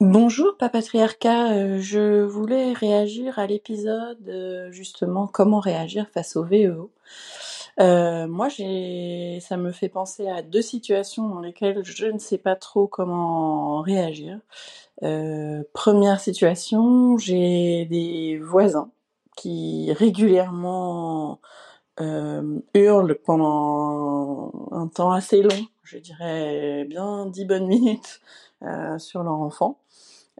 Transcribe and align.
Bonjour 0.00 0.56
Papatriarcat, 0.56 1.52
euh, 1.52 1.78
je 1.78 2.22
voulais 2.22 2.72
réagir 2.72 3.38
à 3.38 3.46
l'épisode 3.46 4.26
euh, 4.28 4.72
justement 4.72 5.26
comment 5.26 5.60
réagir 5.60 6.08
face 6.08 6.36
au 6.36 6.42
VEO. 6.42 6.90
Euh, 7.80 8.26
moi, 8.26 8.48
j'ai, 8.48 9.40
ça 9.42 9.58
me 9.58 9.72
fait 9.72 9.90
penser 9.90 10.26
à 10.26 10.40
deux 10.40 10.62
situations 10.62 11.28
dans 11.28 11.40
lesquelles 11.40 11.84
je 11.84 12.06
ne 12.06 12.18
sais 12.18 12.38
pas 12.38 12.56
trop 12.56 12.86
comment 12.86 13.82
réagir. 13.82 14.40
Première 15.74 16.20
situation, 16.20 17.18
j'ai 17.18 17.84
des 17.84 18.38
voisins 18.38 18.90
qui 19.36 19.92
régulièrement 19.92 21.40
hurlent 22.74 23.18
pendant 23.24 24.52
un 24.72 24.88
temps 24.88 25.12
assez 25.12 25.42
long, 25.42 25.66
je 25.82 25.98
dirais 25.98 26.86
bien 26.88 27.26
dix 27.26 27.44
bonnes 27.44 27.66
minutes, 27.66 28.20
sur 28.98 29.22
leur 29.22 29.40
enfant. 29.40 29.78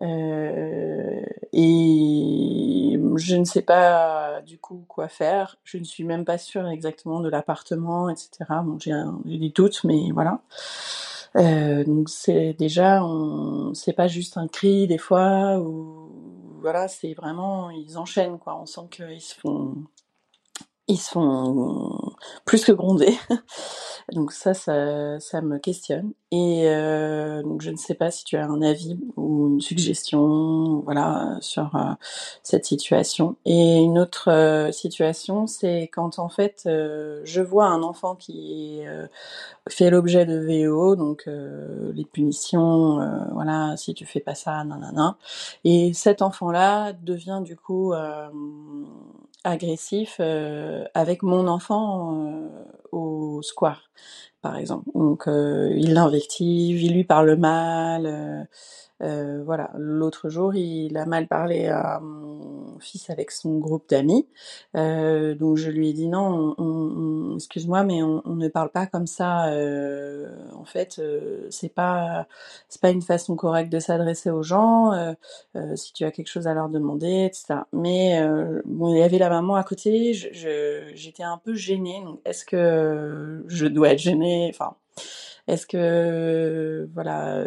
Euh, 0.02 1.20
et 1.52 2.98
je 3.16 3.36
ne 3.36 3.44
sais 3.44 3.62
pas 3.62 4.40
du 4.42 4.58
coup 4.58 4.84
quoi 4.88 5.08
faire. 5.08 5.58
Je 5.64 5.78
ne 5.78 5.84
suis 5.84 6.04
même 6.04 6.24
pas 6.24 6.38
sûre 6.38 6.66
exactement 6.68 7.20
de 7.20 7.28
l'appartement, 7.28 8.08
etc. 8.08 8.30
Bon, 8.64 8.78
j'ai 8.78 9.38
des 9.38 9.50
doutes, 9.50 9.84
mais 9.84 10.10
voilà. 10.12 10.40
Euh, 11.36 11.84
donc 11.84 12.08
c'est 12.08 12.54
déjà, 12.54 13.02
c'est 13.74 13.92
pas 13.92 14.08
juste 14.08 14.36
un 14.36 14.48
cri 14.48 14.86
des 14.88 14.98
fois 14.98 15.58
ou 15.60 16.10
voilà, 16.60 16.88
c'est 16.88 17.14
vraiment 17.14 17.70
ils 17.70 17.98
enchaînent 17.98 18.38
quoi. 18.38 18.58
On 18.60 18.66
sent 18.66 18.88
qu'ils 18.90 19.20
se 19.20 19.34
font 19.34 19.74
ils 20.88 20.98
se 20.98 21.10
font 21.10 22.12
plus 22.44 22.64
que 22.64 22.72
gronder. 22.72 23.16
donc 24.12 24.32
ça, 24.32 24.54
ça, 24.54 25.20
ça 25.20 25.40
me 25.40 25.58
questionne. 25.58 26.12
Et 26.32 26.68
euh, 26.68 27.42
je 27.60 27.70
ne 27.70 27.76
sais 27.76 27.94
pas 27.94 28.12
si 28.12 28.24
tu 28.24 28.36
as 28.36 28.46
un 28.46 28.62
avis 28.62 28.96
ou 29.16 29.48
une 29.48 29.60
suggestion, 29.60 30.80
voilà, 30.80 31.36
sur 31.40 31.74
euh, 31.74 31.92
cette 32.44 32.66
situation. 32.66 33.36
Et 33.44 33.78
une 33.78 33.98
autre 33.98 34.30
euh, 34.30 34.70
situation, 34.70 35.48
c'est 35.48 35.90
quand 35.92 36.20
en 36.20 36.28
fait 36.28 36.62
je 36.66 37.40
vois 37.40 37.66
un 37.66 37.82
enfant 37.82 38.14
qui 38.14 38.80
fait 39.68 39.90
l'objet 39.90 40.24
de 40.26 40.38
VO, 40.38 40.96
donc 40.96 41.26
les 41.26 42.04
punitions, 42.04 43.00
voilà, 43.32 43.76
si 43.76 43.94
tu 43.94 44.06
fais 44.06 44.20
pas 44.20 44.34
ça, 44.34 44.62
nanana. 44.64 45.16
Et 45.64 45.92
cet 45.94 46.22
enfant-là 46.22 46.92
devient 46.92 47.40
du 47.44 47.56
coup 47.56 47.92
agressif 49.44 50.16
euh, 50.20 50.84
avec 50.94 51.22
mon 51.22 51.46
enfant 51.48 52.14
euh, 52.26 52.48
au 52.92 53.42
square, 53.42 53.90
par 54.42 54.56
exemple. 54.56 54.90
Donc 54.94 55.28
euh, 55.28 55.72
il 55.76 55.94
l'invective, 55.94 56.82
il 56.82 56.94
lui 56.94 57.04
parle 57.04 57.36
mal, 57.36 58.48
euh, 59.02 59.42
voilà, 59.44 59.70
l'autre 59.76 60.28
jour, 60.28 60.54
il 60.54 60.96
a 60.96 61.06
mal 61.06 61.26
parlé 61.26 61.68
à 61.68 62.00
mon 62.00 62.78
fils 62.80 63.10
avec 63.10 63.30
son 63.30 63.58
groupe 63.58 63.88
d'amis. 63.88 64.26
Euh, 64.76 65.34
donc 65.34 65.56
je 65.56 65.70
lui 65.70 65.90
ai 65.90 65.92
dit 65.92 66.08
non, 66.08 66.54
on, 66.58 66.64
on, 67.32 67.34
excuse-moi, 67.36 67.84
mais 67.84 68.02
on, 68.02 68.22
on, 68.24 68.34
ne 68.34 68.48
parle 68.48 68.70
pas 68.70 68.86
comme 68.86 69.06
ça. 69.06 69.48
Euh, 69.48 70.28
en 70.54 70.64
fait, 70.64 70.98
euh, 70.98 71.46
c'est 71.50 71.68
pas 71.72 72.26
c'est 72.68 72.80
pas 72.80 72.90
une 72.90 73.02
façon 73.02 73.36
correcte 73.36 73.72
de 73.72 73.78
s'adresser 73.78 74.30
aux 74.30 74.42
gens. 74.42 74.92
Euh, 74.92 75.12
euh, 75.56 75.76
si 75.76 75.92
tu 75.92 76.04
as 76.04 76.10
quelque 76.10 76.28
chose 76.28 76.46
à 76.46 76.54
leur 76.54 76.68
demander, 76.68 77.24
etc. 77.26 77.60
Mais 77.72 78.20
bon, 78.64 78.94
il 78.94 78.98
y 78.98 79.02
avait 79.02 79.18
la 79.18 79.30
maman 79.30 79.56
à 79.56 79.64
côté. 79.64 80.12
J'étais 80.14 81.22
un 81.22 81.38
peu 81.38 81.54
gênée. 81.54 82.02
Donc 82.04 82.20
est-ce 82.24 82.44
que 82.44 83.44
je 83.46 83.66
dois 83.66 83.90
être 83.90 83.98
gênée? 83.98 84.50
Enfin, 84.52 84.76
est-ce 85.46 85.66
que 85.66 86.88
voilà 86.94 87.46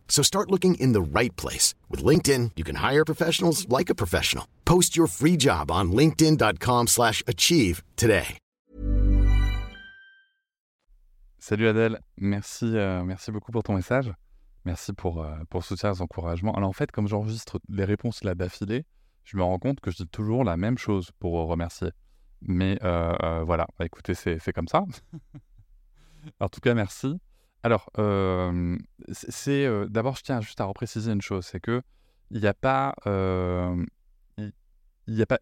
So 0.11 0.21
start 0.21 0.51
looking 0.51 0.75
in 0.75 0.91
the 0.93 1.01
right 1.01 1.35
place. 1.37 1.73
With 1.89 2.03
LinkedIn, 2.03 2.51
you 2.57 2.63
can 2.63 2.75
hire 2.75 3.05
professionals 3.05 3.65
like 3.69 3.89
a 3.89 3.95
professional. 3.95 4.45
Post 4.65 4.95
your 4.95 5.07
free 5.07 5.37
job 5.37 5.71
on 5.71 5.91
linkedin.com 5.91 6.87
slash 6.87 7.23
achieve 7.25 7.81
today. 7.95 8.37
Salut 11.39 11.67
Adèle, 11.69 11.97
merci, 12.17 12.65
euh, 12.77 13.03
merci 13.03 13.31
beaucoup 13.31 13.51
pour 13.51 13.63
ton 13.63 13.73
message. 13.73 14.13
Merci 14.63 14.93
pour, 14.93 15.23
euh, 15.23 15.37
pour 15.49 15.63
et 15.63 15.75
les 15.87 16.01
encouragements. 16.01 16.53
Alors 16.53 16.69
en 16.69 16.73
fait, 16.73 16.91
comme 16.91 17.07
j'enregistre 17.07 17.59
les 17.67 17.83
réponses 17.83 18.23
là 18.23 18.35
d'affilée, 18.35 18.85
je 19.23 19.37
me 19.37 19.43
rends 19.43 19.57
compte 19.57 19.79
que 19.79 19.89
je 19.89 19.97
dis 19.97 20.07
toujours 20.07 20.43
la 20.43 20.55
même 20.55 20.77
chose 20.77 21.09
pour 21.19 21.33
remercier. 21.47 21.89
Mais 22.41 22.77
euh, 22.83 23.13
euh, 23.23 23.43
voilà, 23.43 23.67
écoutez, 23.79 24.13
c'est 24.13 24.53
comme 24.53 24.67
ça. 24.67 24.83
en 26.39 26.49
tout 26.49 26.59
cas, 26.59 26.73
merci. 26.73 27.15
Alors, 27.63 27.89
c'est 29.11 29.67
d'abord, 29.89 30.15
je 30.15 30.23
tiens 30.23 30.41
juste 30.41 30.61
à 30.61 30.65
repréciser 30.65 31.11
une 31.11 31.21
chose, 31.21 31.45
c'est 31.45 31.59
que 31.59 31.81
il 32.31 32.39
n'y 32.39 32.47
a 32.47 32.53
pas, 32.53 32.95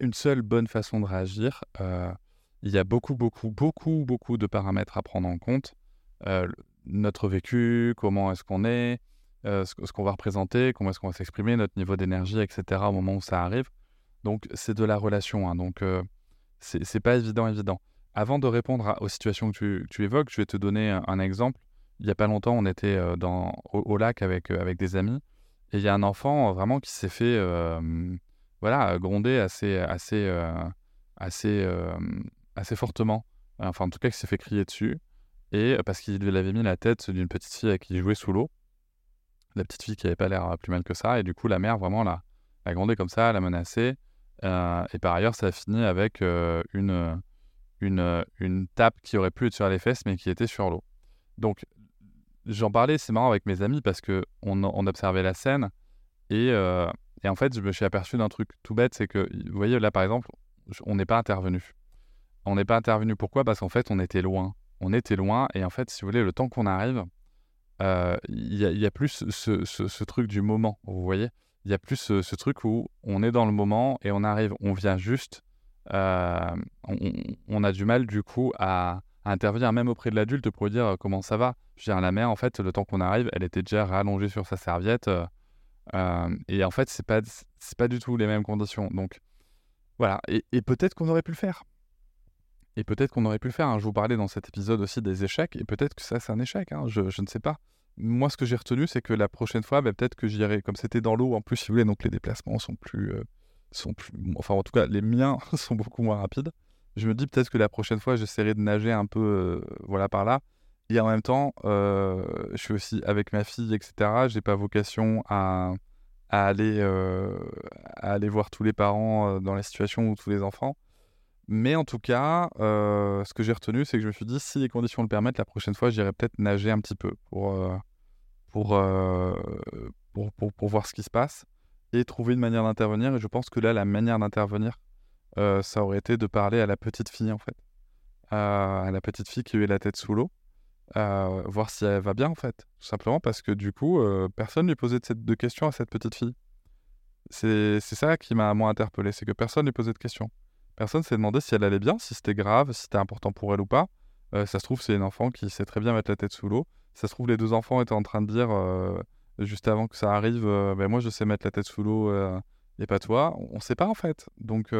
une 0.00 0.12
seule 0.12 0.42
bonne 0.42 0.66
façon 0.66 1.00
de 1.00 1.06
réagir. 1.06 1.62
il 1.78 2.70
y 2.70 2.78
a 2.78 2.84
beaucoup, 2.84 3.14
beaucoup, 3.14 3.50
beaucoup, 3.50 4.04
beaucoup 4.06 4.36
de 4.36 4.46
paramètres 4.46 4.98
à 4.98 5.02
prendre 5.02 5.28
en 5.28 5.38
compte. 5.38 5.74
notre 6.86 7.28
vécu, 7.28 7.94
comment 7.96 8.32
est-ce 8.32 8.44
qu'on 8.44 8.64
est, 8.64 9.00
ce, 9.44 9.92
qu'on 9.92 10.04
va 10.04 10.12
représenter, 10.12 10.72
comment 10.72 10.90
est-ce 10.90 11.00
qu'on 11.00 11.08
va 11.08 11.14
s'exprimer, 11.14 11.56
notre 11.56 11.74
niveau 11.76 11.96
d'énergie, 11.96 12.40
etc. 12.40 12.82
au 12.84 12.92
moment 12.92 13.14
où 13.14 13.22
ça 13.22 13.42
arrive. 13.42 13.70
Donc, 14.24 14.46
c'est 14.52 14.74
de 14.74 14.84
la 14.84 14.96
relation. 14.96 15.48
Hein. 15.48 15.54
Donc, 15.54 15.82
c'est 16.60 17.00
pas 17.00 17.16
évident, 17.16 17.46
évident. 17.46 17.80
Avant 18.14 18.38
de 18.38 18.46
répondre 18.46 18.96
aux 19.00 19.08
situations 19.08 19.52
que 19.52 19.84
tu, 19.88 20.04
évoques, 20.04 20.30
je 20.30 20.40
vais 20.40 20.46
te 20.46 20.56
donner 20.56 20.90
un, 20.90 21.18
exemple. 21.18 21.58
Il 22.00 22.06
n'y 22.06 22.12
a 22.12 22.14
pas 22.14 22.26
longtemps, 22.26 22.56
on 22.56 22.64
était 22.64 22.96
euh, 22.96 23.16
dans, 23.16 23.52
au, 23.72 23.96
lac 23.98 24.22
avec, 24.22 24.50
euh, 24.50 24.58
avec 24.58 24.78
des 24.78 24.96
amis 24.96 25.20
et 25.72 25.76
il 25.76 25.82
y 25.82 25.88
a 25.88 25.94
un 25.94 26.02
enfant 26.02 26.48
euh, 26.48 26.52
vraiment 26.52 26.80
qui 26.80 26.90
s'est 26.90 27.10
fait 27.10 27.38
voilà, 28.62 28.98
gronder 28.98 29.38
assez, 29.38 29.78
assez, 29.78 30.30
assez, 31.16 31.66
assez 32.56 32.76
fortement. 32.76 33.24
Enfin, 33.58 33.86
en 33.86 33.90
tout 33.90 33.98
cas, 33.98 34.10
qui 34.10 34.18
s'est 34.18 34.26
fait 34.26 34.36
crier 34.36 34.66
dessus. 34.66 34.98
et 35.52 35.78
parce 35.86 36.00
qu'il 36.00 36.36
avait 36.36 36.52
mis 36.52 36.62
la 36.62 36.76
tête 36.76 37.10
d'une 37.10 37.26
petite 37.26 37.54
fille 37.54 37.78
qui 37.78 37.96
jouait 37.98 38.14
sous 38.14 38.32
l'eau. 38.34 38.50
La 39.56 39.64
petite 39.64 39.82
fille 39.82 39.96
qui 39.96 40.06
avait 40.06 40.16
pas 40.16 40.28
l'air 40.28 40.58
plus 40.58 40.70
mal 40.70 40.82
que 40.82 40.92
ça, 40.92 41.20
et 41.20 41.22
du 41.22 41.32
coup, 41.32 41.48
la 41.48 41.58
mère 41.58 41.78
vraiment 41.78 42.04
l'a, 42.04 42.22
l'a 42.66 42.74
grondé 42.74 42.96
comme 42.96 43.08
ça, 43.08 43.32
l'a 43.32 43.40
menacé. 43.40 43.94
et 44.42 44.98
par 45.00 45.14
ailleurs, 45.14 45.34
ça 45.34 45.46
a 45.46 45.52
fini 45.52 45.82
avec 45.82 46.20
une, 46.20 47.22
une, 47.80 48.24
une 48.40 48.68
tape 48.74 49.00
qui 49.02 49.16
aurait 49.16 49.30
pu 49.30 49.46
être 49.46 49.54
sur 49.54 49.70
les 49.70 49.78
fesses, 49.78 50.04
mais 50.04 50.16
qui 50.16 50.28
était 50.28 50.46
sur 50.46 50.68
l'eau. 50.68 50.84
Donc, 51.38 51.64
j'en 52.50 52.70
parlais, 52.70 52.98
c'est 52.98 53.12
marrant 53.12 53.30
avec 53.30 53.46
mes 53.46 53.62
amis 53.62 53.80
parce 53.80 54.00
que 54.00 54.24
on, 54.42 54.62
observait 54.86 55.22
la 55.22 55.34
scène 55.34 55.70
et, 56.28 56.52
et 57.22 57.28
en 57.28 57.34
fait, 57.34 57.54
je 57.54 57.60
me 57.60 57.72
suis 57.72 57.84
aperçu 57.84 58.16
d'un 58.16 58.28
truc 58.28 58.50
tout 58.62 58.74
bête, 58.74 58.94
c'est 58.94 59.06
que, 59.06 59.28
vous 59.50 59.56
voyez, 59.56 59.78
là, 59.78 59.90
par 59.90 60.02
exemple, 60.02 60.28
on 60.86 60.94
n'est 60.94 61.06
pas 61.06 61.18
intervenu. 61.18 61.74
On 62.46 62.54
n'est 62.54 62.64
pas 62.64 62.76
intervenu. 62.76 63.16
Pourquoi? 63.16 63.44
Parce 63.44 63.60
qu'en 63.60 63.68
fait, 63.68 63.90
on 63.90 63.98
était 63.98 64.22
loin. 64.22 64.54
On 64.80 64.92
était 64.92 65.16
loin, 65.16 65.48
et 65.54 65.64
en 65.64 65.70
fait, 65.70 65.90
si 65.90 66.02
vous 66.02 66.08
voulez, 66.08 66.24
le 66.24 66.32
temps 66.32 66.48
qu'on 66.48 66.66
arrive, 66.66 67.04
il 67.80 68.54
y, 68.54 68.86
a 68.86 68.90
plus 68.90 69.24
ce, 69.30 70.04
truc 70.04 70.26
du 70.26 70.42
moment, 70.42 70.78
vous 70.84 71.02
voyez? 71.02 71.28
Il 71.66 71.70
y 71.70 71.74
a 71.74 71.78
plus 71.78 71.96
ce, 71.96 72.34
truc 72.36 72.64
où 72.64 72.88
on 73.02 73.22
est 73.22 73.32
dans 73.32 73.44
le 73.44 73.52
moment 73.52 73.98
et 74.02 74.10
on 74.10 74.24
arrive, 74.24 74.54
on 74.60 74.72
vient 74.72 74.96
juste. 74.96 75.42
On, 75.92 77.64
a 77.64 77.72
du 77.72 77.84
mal, 77.84 78.06
du 78.06 78.22
coup, 78.22 78.52
à, 78.58 79.00
intervenir 79.24 79.72
même 79.72 79.88
auprès 79.88 80.10
de 80.10 80.16
l'adulte 80.16 80.50
pour 80.50 80.70
dire 80.70 80.96
comment 80.98 81.22
ça 81.22 81.36
va. 81.36 81.56
Je 81.76 81.90
veux 81.90 81.94
dire, 81.94 82.00
la 82.00 82.12
mère, 82.12 82.30
en 82.30 82.36
fait, 82.36 82.60
le 82.60 82.72
temps 82.72 82.84
qu'on 82.84 83.00
arrive, 83.00 83.28
elle 83.32 83.42
était 83.42 83.62
déjà 83.62 83.84
rallongée 83.84 84.28
sur 84.28 84.46
sa 84.46 84.56
serviette. 84.56 85.10
et 86.48 86.64
en 86.64 86.70
fait, 86.70 86.88
c'est 86.88 87.06
pas, 87.06 87.20
pas 87.76 87.88
du 87.88 87.98
tout 87.98 88.16
les 88.16 88.26
mêmes 88.26 88.42
conditions. 88.42 88.88
Donc, 88.92 89.20
voilà. 90.00 90.18
Et, 90.28 90.62
peut-être 90.62 90.94
qu'on 90.94 91.08
aurait 91.10 91.20
pu 91.20 91.30
le 91.30 91.36
faire. 91.36 91.62
Et 92.76 92.84
peut-être 92.84 93.12
qu'on 93.12 93.26
aurait 93.26 93.38
pu 93.38 93.48
le 93.48 93.52
faire. 93.52 93.66
Hein. 93.66 93.78
Je 93.78 93.84
vous 93.84 93.92
parlais 93.92 94.16
dans 94.16 94.28
cet 94.28 94.48
épisode 94.48 94.80
aussi 94.80 95.02
des 95.02 95.24
échecs, 95.24 95.56
et 95.56 95.64
peut-être 95.64 95.94
que 95.94 96.00
ça, 96.00 96.18
c'est 96.18 96.32
un 96.32 96.40
échec. 96.40 96.72
Hein. 96.72 96.84
Je, 96.86 97.02
ne 97.02 97.26
sais 97.26 97.38
pas. 97.38 97.58
Moi, 97.98 98.30
ce 98.30 98.38
que 98.38 98.46
j'ai 98.46 98.56
retenu, 98.56 98.86
c'est 98.86 99.02
que 99.02 99.12
la 99.12 99.28
prochaine 99.28 99.62
fois, 99.62 99.82
bah, 99.82 99.92
peut-être 99.92 100.14
que 100.14 100.26
j'irai, 100.26 100.62
comme 100.62 100.76
c'était 100.76 101.02
dans 101.02 101.14
l'eau, 101.14 101.34
en 101.34 101.42
plus, 101.42 101.56
si 101.56 101.68
vous 101.68 101.74
voulez, 101.74 101.84
donc 101.84 102.02
les 102.02 102.08
déplacements 102.08 102.58
sont 102.58 102.76
plus, 102.76 103.12
sont 103.72 103.92
plus. 103.92 104.14
Enfin, 104.36 104.54
en 104.54 104.62
tout 104.62 104.72
cas, 104.72 104.86
les 104.86 105.02
miens 105.02 105.36
sont 105.54 105.74
beaucoup 105.74 106.02
moins 106.02 106.16
rapides. 106.16 106.50
Je 107.00 107.08
me 107.08 107.14
dis 107.14 107.26
peut-être 107.26 107.50
que 107.50 107.58
la 107.58 107.68
prochaine 107.68 107.98
fois, 108.00 108.16
j'essaierai 108.16 108.54
de 108.54 108.60
nager 108.60 108.92
un 108.92 109.06
peu, 109.06 109.62
voilà, 109.80 110.08
par 110.08 110.24
là. 110.24 110.40
Et 110.88 111.00
en 111.00 111.08
même 111.08 111.22
temps, 111.22 111.52
je 111.64 112.56
suis 112.56 112.74
aussi 112.74 113.02
avec 113.04 113.32
ma 113.32 113.44
fille, 113.44 113.74
etc. 113.74 114.28
J'ai 114.28 114.40
pas 114.40 114.54
vocation 114.54 115.22
à 115.28 115.72
à 116.30 116.46
aller, 116.46 116.78
euh, 116.78 117.36
à 117.96 118.12
aller 118.12 118.28
voir 118.28 118.50
tous 118.50 118.62
les 118.62 118.72
parents 118.72 119.36
euh, 119.36 119.40
dans 119.40 119.54
la 119.54 119.62
situation 119.62 120.08
ou 120.10 120.14
tous 120.14 120.30
les 120.30 120.42
enfants. 120.42 120.76
Mais 121.48 121.74
en 121.74 121.84
tout 121.84 121.98
cas, 121.98 122.48
euh, 122.60 123.24
ce 123.24 123.34
que 123.34 123.42
j'ai 123.42 123.52
retenu, 123.52 123.84
c'est 123.84 123.96
que 123.96 124.02
je 124.02 124.06
me 124.06 124.12
suis 124.12 124.24
dit, 124.24 124.38
si 124.38 124.60
les 124.60 124.68
conditions 124.68 125.02
le 125.02 125.08
permettent, 125.08 125.38
la 125.38 125.44
prochaine 125.44 125.74
fois, 125.74 125.90
j'irai 125.90 126.12
peut-être 126.12 126.38
nager 126.38 126.70
un 126.70 126.78
petit 126.78 126.94
peu 126.94 127.10
pour, 127.28 127.52
voir 130.62 130.86
ce 130.86 130.94
qui 130.94 131.02
se 131.02 131.10
passe 131.10 131.44
et 131.92 132.04
trouver 132.04 132.34
une 132.34 132.40
manière 132.40 132.62
d'intervenir. 132.62 133.16
Et 133.16 133.18
je 133.18 133.26
pense 133.26 133.50
que 133.50 133.58
là, 133.58 133.72
la 133.72 133.84
manière 133.84 134.20
d'intervenir, 134.20 134.78
ça 135.36 135.84
aurait 135.84 135.98
été 135.98 136.16
de 136.16 136.26
parler 136.26 136.60
à 136.60 136.66
la 136.66 136.76
petite 136.76 137.08
fille, 137.08 137.32
en 137.32 137.38
fait. 137.38 137.56
à 138.30 138.90
la 138.92 139.00
petite 139.00 139.28
fille 139.28 139.44
qui 139.44 139.56
a 139.56 139.60
eu 139.60 139.66
la 139.66 139.78
tête 139.78 139.96
sous 139.96 140.14
l'eau 140.14 140.30
voir 140.94 141.70
si 141.70 141.84
elle 141.84 142.00
va 142.00 142.14
bien 142.14 142.28
en 142.28 142.34
fait. 142.34 142.66
Tout 142.80 142.86
simplement 142.86 143.20
parce 143.20 143.42
que 143.42 143.52
du 143.52 143.72
coup, 143.72 144.00
personne 144.36 144.66
lui 144.66 144.76
posait 144.76 144.98
de, 144.98 145.14
de, 145.14 145.34
questions 145.34 145.66
à 145.66 145.72
cette 145.72 145.90
petite 145.90 146.14
fille. 146.14 146.34
C'est 147.30 147.80
ça 147.80 148.16
qui 148.16 148.34
m'a 148.34 148.52
moins 148.54 148.70
interpellé, 148.70 149.12
c'est 149.12 149.24
que 149.24 149.32
personne 149.32 149.66
lui 149.66 149.72
posait 149.72 149.92
de 149.92 149.98
questions. 149.98 150.30
Personne 150.76 151.02
s'est 151.02 151.16
demandé 151.16 151.40
si 151.40 151.54
elle 151.54 151.64
allait 151.64 151.78
bien, 151.78 151.98
si 151.98 152.14
c'était 152.14 152.34
grave, 152.34 152.72
si 152.72 152.82
c'était 152.82 152.98
important 152.98 153.32
pour 153.32 153.54
elle 153.54 153.60
ou 153.60 153.66
pas. 153.66 153.86
ça 154.32 154.46
se 154.46 154.58
trouve, 154.58 154.80
c'est 154.82 154.94
une 154.94 155.02
enfant 155.02 155.30
qui 155.30 155.50
sait 155.50 155.64
très 155.64 155.80
bien 155.80 155.92
mettre 155.92 156.10
la 156.10 156.16
tête 156.16 156.32
sous 156.32 156.48
l'eau. 156.48 156.66
Ça 156.94 157.06
se 157.06 157.14
trouve, 157.14 157.28
les 157.28 157.36
deux 157.36 157.52
enfants 157.52 157.80
étaient 157.80 157.92
en 157.92 158.02
train 158.02 158.22
de 158.22 158.32
dire, 158.32 158.50
juste 159.38 159.68
avant 159.68 159.86
que 159.86 159.96
ça 159.96 160.12
arrive, 160.14 160.42
ben 160.42 160.88
moi 160.88 161.00
je 161.00 161.08
sais 161.08 161.24
mettre 161.24 161.46
la 161.46 161.50
tête 161.50 161.66
sous 161.66 161.82
l'eau 161.82 162.12
et 162.78 162.86
pas 162.86 162.98
toi. 162.98 163.36
On 163.38 163.56
ne 163.56 163.60
sait 163.60 163.76
pas 163.76 163.86
en 163.86 163.94
fait. 163.94 164.28
Donc 164.38 164.74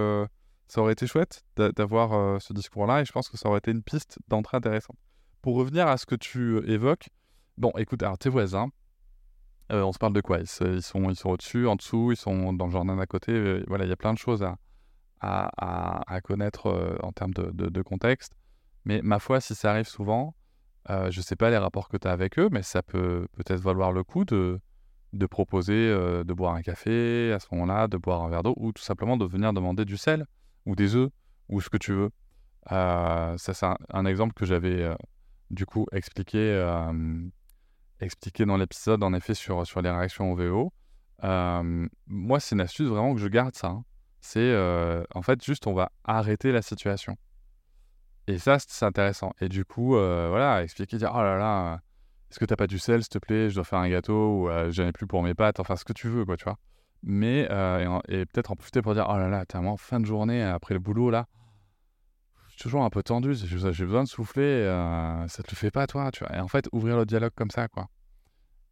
ça 0.71 0.81
aurait 0.81 0.93
été 0.93 1.07
chouette 1.07 1.43
d'avoir 1.57 2.41
ce 2.41 2.53
discours-là 2.53 3.03
et 3.03 3.05
je 3.05 3.13
pense 3.13 3.29
que 3.29 3.37
ça 3.37 3.49
aurait 3.49 3.59
été 3.59 3.71
une 3.71 3.83
piste 3.83 4.19
d'entrée 4.29 4.57
intéressante 4.57 4.97
pour 5.43 5.57
revenir 5.57 5.87
à 5.89 5.97
ce 5.97 6.07
que 6.07 6.15
tu 6.15 6.57
euh, 6.57 6.71
évoques, 6.71 7.09
bon, 7.57 7.73
écoute, 7.77 8.03
alors 8.03 8.19
tes 8.19 8.29
voisins, 8.29 8.69
euh, 9.73 9.83
on 9.83 9.93
se 9.93 9.99
parle 9.99 10.13
de 10.13 10.21
quoi? 10.21 10.39
Ils, 10.41 10.47
sont, 10.47 11.11
ils 11.11 11.17
sont 11.17 11.31
au-dessus, 11.31 11.67
en 11.67 11.77
dessous, 11.77 12.13
ils 12.13 12.17
sont 12.17 12.53
dans 12.53 12.67
le 12.67 12.73
jardin 12.73 12.97
d'à 12.97 13.07
côté. 13.07 13.33
Euh, 13.33 13.65
voilà, 13.69 13.85
il 13.85 13.89
y 13.89 13.93
a 13.93 13.97
plein 13.97 14.13
de 14.13 14.19
choses 14.19 14.45
à, 15.21 16.21
connaître 16.25 16.99
en 17.03 17.13
termes 17.13 17.35
de, 17.35 17.83
contexte. 17.83 18.33
Mais 18.85 19.01
ma 19.03 19.19
foi, 19.19 19.41
si 19.41 19.55
ça 19.55 19.71
arrive 19.71 19.87
souvent, 19.87 20.35
je 20.89 21.17
ne 21.17 21.23
sais 21.23 21.37
pas 21.37 21.51
les 21.51 21.59
rapports 21.59 21.89
que 21.89 21.99
tu 21.99 22.09
as 22.09 22.11
avec 22.11 22.39
eux, 22.39 22.49
mais 22.51 22.63
ça 22.63 22.83
peut 22.83 23.29
peut-être 23.33 23.61
valoir 23.61 23.93
le 23.93 24.03
coup 24.03 24.25
de 24.25 24.61
proposer 25.27 25.89
de 25.91 26.33
boire 26.33 26.55
un 26.55 26.63
café 26.63 27.33
à 27.33 27.39
ce 27.39 27.47
moment-là, 27.53 27.87
de 27.87 27.99
boire 27.99 28.23
un 28.23 28.31
verre 28.31 28.43
d'eau, 28.43 28.55
ou 28.57 28.73
tout 28.73 28.83
simplement 28.83 29.17
de 29.19 29.27
venir 29.27 29.53
demander 29.53 29.85
du 29.85 29.99
sel, 29.99 30.27
ou 30.67 30.75
des 30.75 30.95
œufs, 30.95 31.11
ou 31.49 31.61
ce 31.61 31.69
que 31.71 31.77
tu 31.77 31.93
veux. 31.93 32.11
ça, 32.69 33.37
c'est 33.39 33.67
un, 33.91 34.05
exemple 34.05 34.35
que 34.35 34.47
j'avais 34.47 34.95
du 35.51 35.67
coup, 35.67 35.87
expliquer, 35.93 36.39
euh, 36.39 36.93
expliquer 38.01 38.47
dans 38.47 38.57
l'épisode, 38.57 39.03
en 39.03 39.13
effet, 39.13 39.35
sur, 39.35 39.67
sur 39.67 39.83
les 39.83 39.91
réactions 39.91 40.33
au 40.33 40.37
VO. 40.37 40.73
Euh, 41.25 41.89
moi, 42.07 42.41
c'est 42.41 42.55
une 42.55 42.61
astuce 42.61 42.89
vraiment 42.89 43.15
que 43.15 43.21
je 43.21 43.29
garde 43.29 43.55
ça. 43.55 43.69
Hein. 43.69 43.85
C'est 44.23 44.39
euh, 44.41 45.03
en 45.15 45.23
fait 45.23 45.43
juste 45.43 45.67
on 45.67 45.73
va 45.73 45.91
arrêter 46.05 46.53
la 46.53 46.63
situation. 46.63 47.17
Et 48.27 48.39
ça, 48.39 48.59
c'est 48.59 48.85
intéressant. 48.85 49.33
Et 49.41 49.49
du 49.49 49.65
coup, 49.65 49.91
voilà, 49.91 50.63
expliquer, 50.63 50.99
dire 50.99 51.13
oh 51.15 51.23
là 51.23 51.37
là, 51.37 51.81
est-ce 52.31 52.39
que 52.39 52.45
t'as 52.45 52.57
pas 52.57 52.69
du 52.69 52.79
sel, 52.79 53.03
s'il 53.03 53.09
te 53.09 53.19
plaît, 53.19 53.51
je 53.51 53.57
dois 53.57 53.65
faire 53.65 53.81
un 53.81 53.89
gâteau, 53.89 54.45
ou 54.45 54.51
j'en 54.71 54.87
ai 54.87 54.93
plus 54.93 55.07
pour 55.07 55.23
mes 55.23 55.35
pâtes, 55.35 55.59
enfin 55.59 55.75
ce 55.75 55.85
que 55.85 55.93
tu 55.93 56.09
veux, 56.09 56.25
quoi, 56.25 56.37
tu 56.37 56.45
vois. 56.45 56.59
Mais, 57.03 57.49
et, 58.09 58.27
peut-être 58.27 58.51
en 58.51 58.57
profiter 58.57 58.83
pour 58.83 58.95
dire 58.95 59.07
oh 59.09 59.17
là 59.17 59.29
là, 59.29 59.47
t'es 59.47 59.57
vraiment 59.57 59.77
fin 59.77 60.01
de 60.01 60.07
journée 60.07 60.43
après 60.43 60.75
le 60.75 60.81
boulot 60.81 61.11
là, 61.11 61.27
toujours 62.61 62.83
un 62.85 62.91
peu 62.91 63.03
tendu, 63.03 63.35
j'ai 63.35 63.85
besoin 63.85 64.05
de 64.05 64.09
souffler, 64.09 64.43
euh, 64.43 65.27
ça 65.29 65.43
te 65.43 65.51
le 65.51 65.57
fait 65.57 65.71
pas 65.71 65.87
toi, 65.87 66.11
tu 66.13 66.25
vois. 66.25 66.37
Et 66.37 66.41
en 66.41 66.49
fait, 66.49 66.69
ouvrir 66.73 66.97
le 66.97 67.07
dialogue 67.07 67.33
comme 67.35 67.51
ça, 67.51 67.69
quoi. 67.69 67.89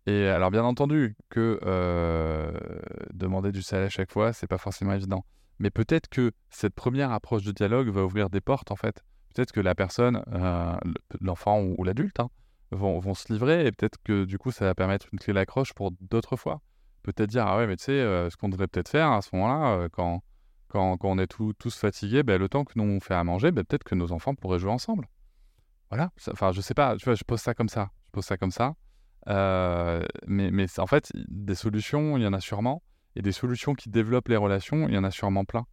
Et 0.07 0.27
alors, 0.27 0.51
bien 0.51 0.65
entendu, 0.65 1.17
que 1.31 1.59
euh, 1.65 2.53
demander 3.13 3.51
du 3.51 3.63
salaire 3.63 3.91
chaque 3.91 4.13
fois, 4.13 4.33
c'est 4.33 4.47
pas 4.47 4.59
forcément 4.59 4.93
évident. 4.93 5.25
Mais 5.59 5.71
peut-être 5.71 6.09
que 6.09 6.33
cette 6.51 6.75
première 6.75 7.13
approche 7.13 7.43
de 7.43 7.53
dialogue 7.53 7.89
va 7.89 8.05
ouvrir 8.05 8.31
des 8.31 8.41
portes, 8.41 8.71
en 8.71 8.77
fait. 8.77 9.03
Peut-être 9.35 9.53
que 9.53 9.61
la 9.61 9.75
personne, 9.75 10.23
euh, 10.33 10.77
l'enfant 11.21 11.61
ou, 11.63 11.83
l'adulte, 11.83 12.21
hein, 12.21 12.29
vont, 12.71 12.99
vont, 13.01 13.15
se 13.15 13.33
livrer 13.33 13.67
et 13.67 13.73
peut-être 13.73 13.97
que 14.05 14.25
du 14.25 14.39
coup, 14.39 14.51
ça 14.51 14.67
va 14.67 14.75
permettre 14.75 15.07
une 15.13 15.19
clé 15.19 15.33
d'accroche 15.33 15.73
pour 15.73 15.93
d'autres 16.01 16.37
fois. 16.37 16.61
Peut-être 17.13 17.31
dire, 17.31 17.47
ah 17.47 17.57
ouais, 17.57 17.67
mais 17.67 17.77
tu 17.77 17.85
sais, 17.85 18.01
ce 18.31 18.37
qu'on 18.37 18.49
devrait 18.49 18.69
peut-être 18.69 18.89
faire 18.89 19.11
à 19.13 19.23
ce 19.23 19.31
moment-là, 19.33 19.89
quand 19.91 20.23
quand, 20.69 20.99
on 21.03 21.19
est 21.19 21.27
tous 21.27 21.77
fatigués, 21.77 22.23
ben, 22.23 22.39
le 22.39 22.49
temps 22.49 22.65
que 22.65 22.73
nous 22.77 22.85
on 22.85 23.01
fait 23.01 23.15
à 23.15 23.25
manger, 23.25 23.51
ben, 23.51 23.65
peut-être 23.65 23.85
que 23.85 23.95
nos 23.95 24.13
enfants 24.13 24.35
pourraient 24.35 24.59
jouer 24.59 24.71
ensemble. 24.71 25.09
Voilà. 25.91 26.11
Enfin, 26.31 26.53
je 26.53 26.61
sais 26.61 26.75
pas, 26.75 26.97
tu 26.97 27.05
vois, 27.05 27.15
je 27.15 27.25
pose 27.25 27.41
ça 27.41 27.55
comme 27.55 27.69
ça. 27.69 27.91
Je 28.07 28.13
pose 28.13 28.25
ça 28.25 28.37
comme 28.37 28.51
ça. 28.51 28.75
Euh, 29.29 30.05
mais, 30.27 30.51
mais 30.51 30.67
en 30.79 30.87
fait, 30.87 31.11
des 31.15 31.55
solutions, 31.55 32.17
il 32.19 32.23
y 32.23 32.27
en 32.27 32.35
a 32.35 32.41
sûrement. 32.41 32.83
Et 33.17 33.23
des 33.23 33.33
solutions 33.33 33.75
qui 33.75 33.89
développent 33.89 34.29
les 34.29 34.37
relations, 34.37 34.87
il 34.89 34.95
y 34.95 34.99
en 34.99 35.05
a 35.05 35.11
sûrement 35.11 35.45
plein. 35.45 35.65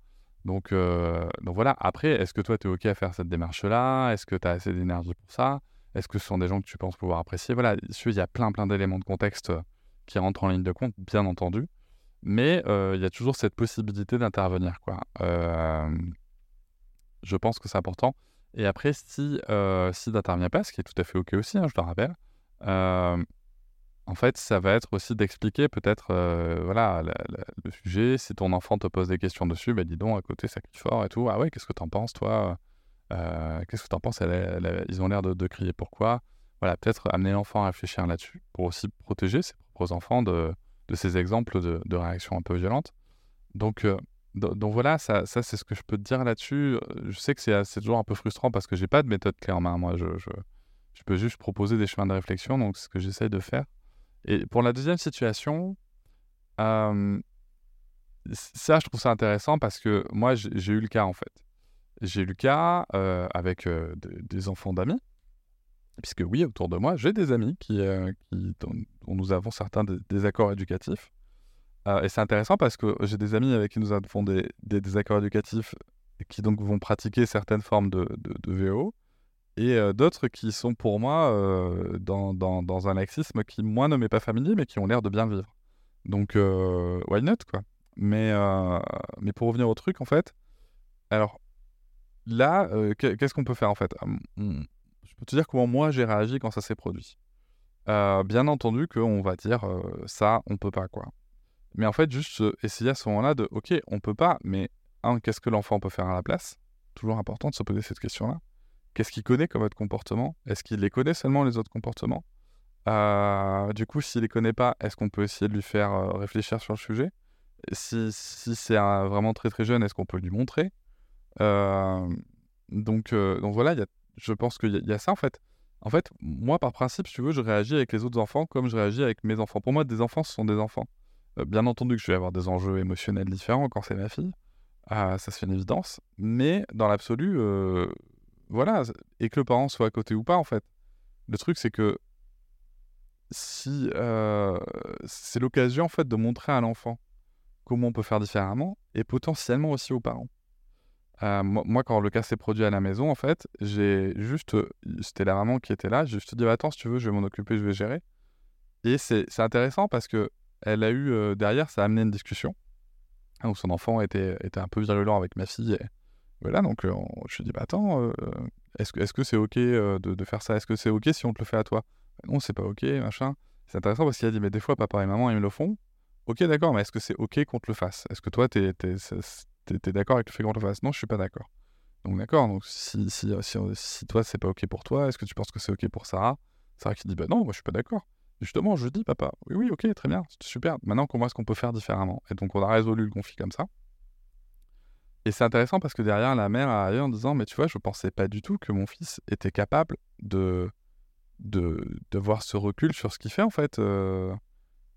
Donc, 0.46 0.72
euh, 0.72 1.28
donc 1.42 1.56
voilà. 1.56 1.76
Après, 1.80 2.10
est-ce 2.10 2.34
que 2.34 2.42
toi, 2.42 2.58
tu 2.58 2.68
es 2.68 2.72
OK 2.72 2.86
à 2.86 2.96
faire 2.96 3.14
cette 3.14 3.28
démarche-là? 3.28 4.12
Est-ce 4.14 4.26
que 4.26 4.36
tu 4.36 4.48
as 4.48 4.52
assez 4.52 4.74
d'énergie 4.74 5.14
pour 5.14 5.32
ça? 5.32 5.60
Est-ce 5.94 6.08
que 6.08 6.18
ce 6.18 6.26
sont 6.26 6.38
des 6.38 6.48
gens 6.48 6.62
que 6.62 6.66
tu 6.66 6.78
penses 6.78 6.96
pouvoir 6.96 7.20
apprécier? 7.20 7.54
Voilà, 7.54 7.76
il 7.76 8.14
y 8.14 8.20
a 8.20 8.28
plein, 8.28 8.52
plein 8.52 8.68
d'éléments 8.68 9.00
de 9.00 9.04
contexte 9.04 9.52
qui 10.06 10.20
rentrent 10.20 10.44
en 10.44 10.50
ligne 10.50 10.64
de 10.64 10.72
compte, 10.72 10.94
bien 10.98 11.26
entendu 11.26 11.68
mais 12.26 12.64
il 12.66 13.00
y 13.00 13.06
a 13.06 13.10
toujours 13.10 13.36
cette 13.36 13.56
possibilité 13.56 14.18
d'intervenir. 14.18 14.82
quoi. 14.82 15.00
je 17.24 17.36
pense 17.38 17.60
que 17.60 17.70
c'est 17.70 17.78
important. 17.78 18.16
Et 18.56 18.66
après, 18.66 18.94
si, 18.94 19.40
si 19.94 20.12
n'intervient 20.12 20.50
pas, 20.50 20.64
ce 20.64 20.74
qui 20.74 20.82
est 20.82 20.84
tout 20.84 21.00
à 21.00 21.04
fait 21.04 21.18
OK 21.18 21.34
aussi, 21.34 21.58
hein, 21.58 21.68
je 21.68 21.74
le 21.78 21.84
rappelle, 21.84 22.16
en 24.08 24.14
fait, 24.14 24.38
ça 24.38 24.60
va 24.60 24.74
être 24.74 24.88
aussi 24.92 25.16
d'expliquer 25.16 25.68
peut-être 25.68 26.08
voilà, 26.64 27.04
le 27.64 27.72
sujet. 27.72 28.18
Si 28.18 28.34
ton 28.34 28.52
enfant 28.54 28.78
te 28.78 28.88
pose 28.88 29.08
des 29.08 29.20
questions 29.20 29.46
dessus, 29.46 29.74
ben 29.74 29.86
dis 29.86 29.98
donc, 29.98 30.18
à 30.18 30.22
côté, 30.22 30.48
ça 30.48 30.62
crie 30.62 30.78
fort 30.78 31.06
et 31.06 31.10
tout. 31.10 31.30
Ah 31.30 31.38
ouais, 31.38 31.52
qu'est-ce 31.52 31.68
que 31.68 31.74
t'en 31.74 31.88
penses, 31.88 32.14
toi? 32.14 32.58
Qu'est-ce 33.10 33.84
que 33.84 33.88
t'en 33.88 34.00
penses? 34.00 34.20
Ils 34.90 35.02
ont 35.02 35.08
l'air 35.08 35.22
de, 35.22 35.34
de, 35.34 35.48
crier 35.48 35.74
pourquoi? 35.74 36.24
Voilà, 36.60 36.76
peut-être 36.78 37.08
amener 37.12 37.34
l'enfant 37.34 37.64
à 37.64 37.68
réfléchir 37.68 38.08
là-dessus 38.08 38.42
pour 38.54 38.66
aussi 38.66 38.88
protéger 39.04 39.44
ses 39.44 39.54
propres 39.76 39.92
enfants 39.92 40.24
de, 40.24 40.54
ces 40.94 41.18
exemples 41.18 41.62
de, 41.62 41.96
réactions 41.96 42.38
un 42.38 42.42
peu 42.42 42.56
violentes. 42.56 42.94
Donc, 43.54 43.86
euh, 43.86 43.98
donc 44.34 44.74
voilà, 44.74 44.98
ça, 44.98 45.26
ça 45.26 45.44
c'est 45.44 45.58
ce 45.58 45.64
que 45.64 45.76
je 45.76 45.82
peux 45.86 45.98
te 45.98 46.04
dire 46.04 46.24
là-dessus. 46.24 46.76
Euh, 46.76 46.80
je 47.10 47.20
sais 47.20 47.36
que 47.36 47.42
c'est 47.42 47.80
toujours 47.80 47.98
un 47.98 48.04
peu 48.04 48.16
frustrant 48.16 48.52
parce 48.52 48.68
que 48.68 48.76
j'ai 48.76 48.88
pas 48.88 49.04
de 49.04 49.08
méthode 49.08 49.36
clé 49.40 49.54
en 49.54 49.62
main. 49.62 49.78
Moi, 49.78 49.96
je, 49.98 50.06
je, 50.18 50.30
peux 51.06 51.18
juste 51.18 51.38
proposer 51.38 51.78
des 51.78 51.86
chemins 51.86 52.08
de 52.08 52.14
réflexion, 52.14 52.58
donc 52.58 52.78
c'est 52.78 52.86
ce 52.86 52.90
que 52.90 53.00
j'essaye 53.00 53.30
de 53.30 53.40
faire. 53.40 53.66
Et 54.26 54.46
pour 54.48 54.64
la 54.64 54.74
deuxième 54.74 54.98
situation, 54.98 55.78
euh, 56.60 57.20
ça, 58.32 58.80
je 58.80 58.88
trouve 58.88 59.00
ça 59.00 59.12
intéressant 59.12 59.60
parce 59.60 59.80
que 59.80 60.04
moi, 60.12 60.34
j'ai 60.36 60.74
eu 60.74 60.80
le 60.80 60.88
cas 60.88 61.04
en 61.04 61.14
fait. 61.14 61.32
J'ai 62.02 62.22
eu 62.22 62.26
le 62.26 62.34
cas 62.34 62.86
avec 63.34 63.70
des 64.02 64.50
enfants 64.50 64.74
d'amis 64.74 65.00
Puisque 66.02 66.24
oui, 66.26 66.44
autour 66.44 66.70
de 66.70 66.78
moi, 66.78 66.96
j'ai 66.96 67.14
des 67.14 67.32
amis 67.32 67.56
qui, 67.60 67.80
euh, 67.80 68.12
dont, 68.32 68.74
nous 69.08 69.32
avons 69.32 69.52
certains 69.52 69.84
dé- 69.84 69.98
désaccords 70.10 70.52
éducatifs. 70.52 71.12
Euh, 71.88 72.02
et 72.02 72.10
c'est 72.10 72.22
intéressant 72.22 72.58
parce 72.58 72.78
que 72.78 72.96
j'ai 73.02 73.18
des 73.18 73.36
amis 73.36 73.54
avec 73.54 73.72
qui 73.72 73.80
nous 73.80 73.92
avons 73.92 74.24
des, 74.24 74.50
désaccords 74.64 75.20
éducatifs 75.20 75.76
et 76.20 76.26
qui 76.26 76.42
donc 76.42 76.62
vont 76.62 76.80
pratiquer 76.80 77.26
certaines 77.26 77.62
formes 77.62 77.90
de, 77.90 78.08
de, 78.18 78.54
VO. 78.54 78.94
Et 79.58 79.76
euh, 79.76 79.94
d'autres 79.94 80.28
qui 80.28 80.52
sont 80.52 80.74
pour 80.74 81.00
moi 81.00 81.32
euh, 81.32 81.98
dans, 82.00 82.34
dans, 82.34 82.88
un 82.90 82.94
laxisme 82.94 83.44
qui, 83.44 83.64
moi, 83.64 83.88
ne 83.88 83.96
m'est 83.96 84.10
pas 84.10 84.20
familier, 84.20 84.56
mais 84.56 84.66
qui 84.66 84.80
ont 84.80 84.88
l'air 84.88 85.02
de 85.02 85.10
bien 85.10 85.28
vivre. 85.28 85.56
Donc, 86.04 86.34
why 86.36 87.22
not, 87.22 87.38
quoi? 87.50 87.62
Mais, 87.96 88.34
mais 89.22 89.32
pour 89.34 89.48
revenir 89.48 89.70
au 89.70 89.74
truc, 89.74 90.02
en 90.02 90.06
fait, 90.06 90.36
alors 91.10 91.40
là, 92.28 92.70
qu'est- 93.00 93.18
qu'est-ce 93.18 93.34
qu'on 93.34 93.44
peut 93.44 93.54
faire, 93.56 93.72
en 93.72 93.76
fait? 93.76 93.96
Hum, 94.02 94.20
hum, 94.38 94.66
Je 95.16 95.20
peux 95.20 95.26
te 95.26 95.36
dire 95.36 95.48
comment 95.48 95.66
moi 95.68 95.92
j'ai 95.92 96.04
réagi 96.04 96.40
quand 96.40 96.52
ça 96.52 96.60
s'est 96.62 96.76
produit. 96.76 97.18
Euh, 97.88 98.24
bien 98.24 98.48
entendu 98.48 98.88
qu'on 98.88 99.22
va 99.22 99.36
dire 99.36 99.64
euh, 99.64 100.04
ça, 100.08 100.42
on 100.48 100.58
peut 100.58 100.72
pas, 100.72 100.88
quoi. 100.88 101.06
Mais 101.76 101.86
en 101.86 101.94
fait, 101.94 102.12
juste 102.12 102.42
euh, 102.42 102.54
essayer 102.64 102.90
à 102.90 102.96
ce 102.96 103.08
moment-là 103.10 103.34
de, 103.34 103.48
ok, 103.52 103.74
on 103.88 104.00
peut 104.00 104.14
pas, 104.16 104.40
mais 104.44 104.70
un, 105.04 105.20
qu'est-ce 105.20 105.40
que 105.40 105.50
l'enfant 105.50 105.80
peut 105.80 105.90
faire 105.90 106.08
à 106.08 106.14
la 106.14 106.24
place? 106.24 106.58
Toujours 106.96 107.18
important 107.18 107.50
de 107.50 107.56
se 107.56 107.64
poser 107.64 107.82
cette 107.82 108.00
question-là. 108.00 108.40
Qu'est-ce 108.94 109.12
qu'il 109.12 109.24
connaît 109.24 109.48
comme 109.48 109.62
autre 109.62 109.78
comportement? 109.78 110.36
Est-ce 110.48 110.64
qu'il 110.64 110.80
les 110.80 110.90
connaît 110.90 111.14
seulement 111.14 111.44
les 111.44 111.58
autres 111.58 111.70
comportements? 111.72 112.24
Du 113.76 113.86
coup, 113.86 114.02
s'il 114.02 114.22
les 114.22 114.28
connaît 114.28 114.54
pas, 114.54 114.76
est-ce 114.80 114.96
qu'on 114.96 115.10
peut 115.10 115.24
essayer 115.24 115.48
de 115.48 115.54
lui 115.54 115.62
faire 115.62 116.14
réfléchir 116.14 116.62
sur 116.62 116.74
le 116.74 116.78
sujet? 116.78 117.12
Si, 117.72 118.10
si 118.12 118.56
c'est 118.56 118.76
vraiment 118.78 119.34
très 119.34 119.50
très 119.50 119.66
jeune, 119.66 119.84
est-ce 119.84 119.94
qu'on 119.94 120.06
peut 120.06 120.18
lui 120.18 120.30
montrer? 120.30 120.72
Donc, 121.40 123.14
donc 123.14 123.54
voilà, 123.54 123.74
il 123.74 123.80
y 123.80 123.82
a- 123.82 123.88
je 124.18 124.34
pense 124.34 124.58
qu'il 124.58 124.82
y, 124.86 124.94
a- 124.94 124.98
ça 124.98 125.12
en 125.12 125.16
fait. 125.16 125.40
En 125.82 125.90
fait, 125.90 126.10
moi 126.22 126.58
par 126.60 126.72
principe, 126.72 127.08
si 127.08 127.14
tu 127.16 127.22
veux, 127.22 127.32
je 127.32 127.42
réagis 127.42 127.76
avec 127.76 127.92
les 127.94 128.04
autres 128.06 128.20
enfants 128.20 128.46
comme 128.46 128.68
je 128.68 128.76
réagis 128.76 129.04
avec 129.04 129.24
mes 129.24 129.40
enfants. 129.40 129.62
Pour 129.62 129.74
moi, 129.74 129.84
des 129.84 130.02
enfants, 130.02 130.24
ce 130.24 130.34
sont 130.34 130.46
des 130.46 130.58
enfants. 130.58 130.88
Euh, 131.38 131.46
bien 131.46 131.66
entendu 131.68 131.96
que 131.96 132.02
je 132.02 132.08
vais 132.08 132.16
avoir 132.16 132.32
des 132.32 132.48
enjeux 132.48 132.80
émotionnels 132.80 133.30
différents 133.30 133.70
quand 133.70 133.82
c'est 133.82 133.96
ma 133.96 134.10
fille. 134.10 134.32
Ah, 134.88 135.18
ça, 135.18 135.32
c'est 135.32 135.46
une 135.46 135.54
évidence. 135.54 136.00
Mais 136.18 136.66
dans 136.74 136.88
l'absolu, 136.88 137.40
euh, 137.40 137.88
voilà, 138.50 138.84
et 139.20 139.30
que 139.30 139.40
le 139.40 139.44
parent 139.44 139.68
soit 139.68 139.88
à 139.88 139.92
côté 139.92 140.16
ou 140.16 140.24
pas, 140.24 140.38
en 140.38 140.44
fait. 140.44 140.64
Le 141.28 141.38
truc, 141.38 141.58
c'est 141.58 141.72
que 141.72 141.98
si 143.32 143.90
euh, 143.96 144.58
c'est 145.06 145.40
l'occasion, 145.40 145.86
en 145.86 145.90
fait, 145.90 146.08
de 146.08 146.16
montrer 146.16 146.52
à 146.52 146.62
l'enfant 146.62 147.00
comment 147.64 147.88
on 147.88 147.92
peut 147.92 148.04
faire 148.04 148.20
différemment, 148.20 148.78
et 148.94 149.04
potentiellement 149.04 149.72
aussi 149.72 149.92
aux 149.92 150.00
parents. 150.00 150.28
Euh, 151.24 151.44
moi, 151.44 151.84
quand 151.84 152.00
le 152.00 152.10
cas 152.10 152.24
s'est 152.24 152.36
produit 152.36 152.66
à 152.66 152.70
la 152.70 152.82
maison, 152.82 153.10
en 153.10 153.16
fait, 153.16 153.48
j'ai 153.62 154.14
juste, 154.18 154.56
euh, 154.56 154.70
c'était 155.02 155.24
la 155.24 155.34
maman 155.34 155.60
qui 155.60 155.72
était 155.72 155.90
là, 155.90 156.06
j'ai 156.06 156.18
juste 156.18 156.36
dit, 156.36 156.46
attends, 156.46 156.72
si 156.72 156.80
tu 156.80 156.90
veux, 156.90 157.00
je 157.00 157.10
vais 157.10 157.16
m'en 157.16 157.26
occuper, 157.26 157.58
je 157.58 157.64
vais 157.64 157.74
gérer. 157.74 158.02
Et 158.84 158.98
c'est 158.98 159.26
c'est 159.30 159.42
intéressant 159.42 159.88
parce 159.88 160.08
que 160.08 160.30
elle 160.62 160.84
a 160.84 160.90
eu, 160.90 161.12
euh, 161.12 161.36
derrière, 161.36 161.70
ça 161.70 161.82
a 161.82 161.86
amené 161.86 162.02
une 162.02 162.12
discussion 162.12 162.56
hein, 163.42 163.50
où 163.50 163.56
son 163.56 163.70
enfant 163.70 164.02
était, 164.02 164.38
était 164.44 164.60
un 164.60 164.68
peu 164.68 164.82
virulent 164.82 165.18
avec 165.18 165.36
ma 165.36 165.46
fille. 165.46 165.78
Voilà, 166.42 166.62
donc 166.62 166.86
euh, 166.86 166.94
je 167.30 167.38
lui 167.38 167.46
dit, 167.46 167.52
bah 167.52 167.62
attends, 167.64 168.12
est-ce 168.78 168.92
que 168.92 169.00
est-ce 169.00 169.14
que 169.14 169.24
c'est 169.24 169.38
OK 169.38 169.56
de, 169.56 169.98
de 169.98 170.26
faire 170.26 170.42
ça? 170.42 170.56
Est-ce 170.56 170.68
que 170.68 170.76
c'est 170.76 170.90
OK 170.90 171.10
si 171.14 171.26
on 171.26 171.34
te 171.34 171.40
le 171.40 171.46
fait 171.46 171.58
à 171.58 171.64
toi? 171.64 171.84
Bah 172.22 172.34
Non, 172.34 172.40
c'est 172.40 172.54
pas 172.54 172.64
OK, 172.64 172.84
machin. 172.84 173.36
C'est 173.68 173.78
intéressant 173.78 174.04
parce 174.04 174.18
qu'il 174.18 174.28
a 174.28 174.32
dit, 174.32 174.40
mais 174.40 174.50
des 174.50 174.60
fois, 174.60 174.76
papa 174.76 175.02
et 175.02 175.06
maman, 175.06 175.32
ils 175.32 175.38
me 175.38 175.42
le 175.42 175.50
font. 175.50 175.78
OK, 176.28 176.44
d'accord, 176.44 176.74
mais 176.74 176.82
est-ce 176.82 176.92
que 176.92 177.00
c'est 177.00 177.16
OK 177.16 177.44
qu'on 177.46 177.60
te 177.60 177.68
le 177.68 177.74
fasse? 177.74 178.06
Est-ce 178.10 178.22
que 178.22 178.30
toi, 178.30 178.48
t'es 178.48 178.74
t'es, 179.66 179.80
t'es 179.80 179.92
d'accord 179.92 180.18
avec 180.18 180.30
le 180.30 180.34
fait 180.34 180.44
qu'on 180.44 180.54
le 180.54 180.60
fasse? 180.60 180.84
Non, 180.84 180.92
je 180.92 180.98
suis 180.98 181.08
pas 181.08 181.18
d'accord. 181.18 181.50
Donc 182.04 182.18
d'accord, 182.18 182.48
donc 182.48 182.66
si, 182.66 183.10
si, 183.10 183.34
si, 183.42 183.58
si 183.74 184.06
toi, 184.06 184.24
c'est 184.24 184.38
pas 184.38 184.48
OK 184.48 184.66
pour 184.68 184.84
toi, 184.84 185.08
est-ce 185.08 185.18
que 185.18 185.26
tu 185.26 185.34
penses 185.34 185.52
que 185.52 185.60
c'est 185.60 185.72
OK 185.72 185.88
pour 185.90 186.06
Sarah? 186.06 186.38
Sarah 186.78 186.94
qui 186.96 187.08
dit, 187.08 187.16
bah 187.16 187.26
non, 187.30 187.38
moi, 187.44 187.52
je 187.52 187.56
suis 187.56 187.64
pas 187.64 187.72
d'accord. 187.72 188.06
Justement, 188.42 188.76
je 188.76 188.90
dis, 188.90 189.04
papa, 189.04 189.32
oui, 189.48 189.56
oui, 189.56 189.70
ok, 189.72 189.94
très 189.94 190.10
bien, 190.10 190.24
super. 190.42 190.78
Maintenant, 190.84 191.08
comment 191.08 191.26
est-ce 191.26 191.34
qu'on 191.34 191.46
peut 191.46 191.54
faire 191.54 191.74
différemment? 191.74 192.22
Et 192.30 192.36
donc, 192.36 192.54
on 192.54 192.62
a 192.62 192.68
résolu 192.68 193.06
le 193.06 193.10
conflit 193.10 193.36
comme 193.36 193.52
ça. 193.52 193.66
Et 195.24 195.32
c'est 195.32 195.44
intéressant 195.44 195.80
parce 195.80 195.94
que 195.96 196.04
derrière, 196.04 196.36
la 196.36 196.50
mère 196.50 196.70
a 196.70 196.86
arrivé 196.86 197.00
en 197.00 197.10
disant, 197.10 197.34
mais 197.34 197.46
tu 197.46 197.56
vois, 197.56 197.68
je 197.68 197.78
pensais 197.80 198.12
pas 198.12 198.28
du 198.28 198.44
tout 198.44 198.58
que 198.60 198.72
mon 198.72 198.86
fils 198.86 199.22
était 199.28 199.52
capable 199.52 199.98
de, 200.20 200.70
de, 201.40 202.00
de 202.12 202.20
voir 202.20 202.44
ce 202.44 202.58
recul 202.58 202.94
sur 202.94 203.12
ce 203.12 203.18
qu'il 203.18 203.32
fait, 203.32 203.42
en 203.42 203.50
fait. 203.50 203.80
Euh, 203.80 204.36